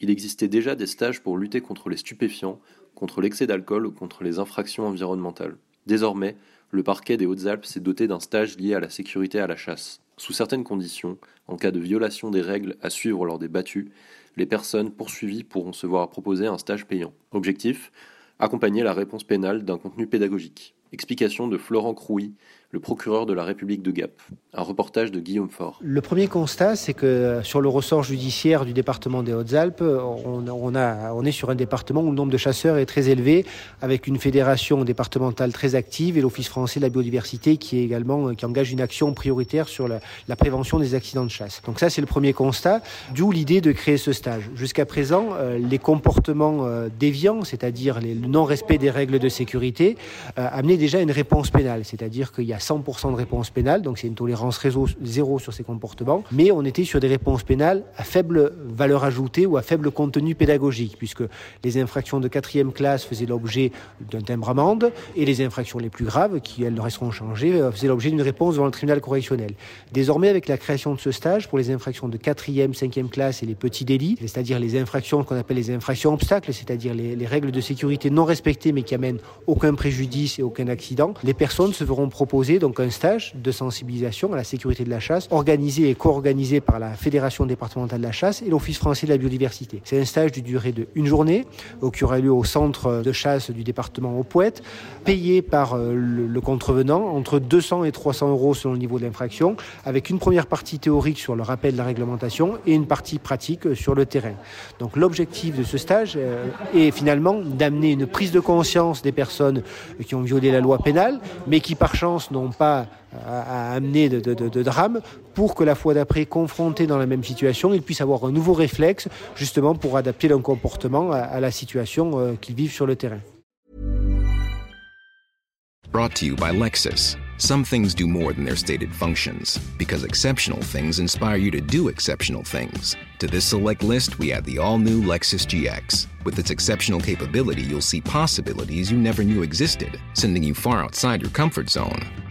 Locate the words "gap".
23.90-24.22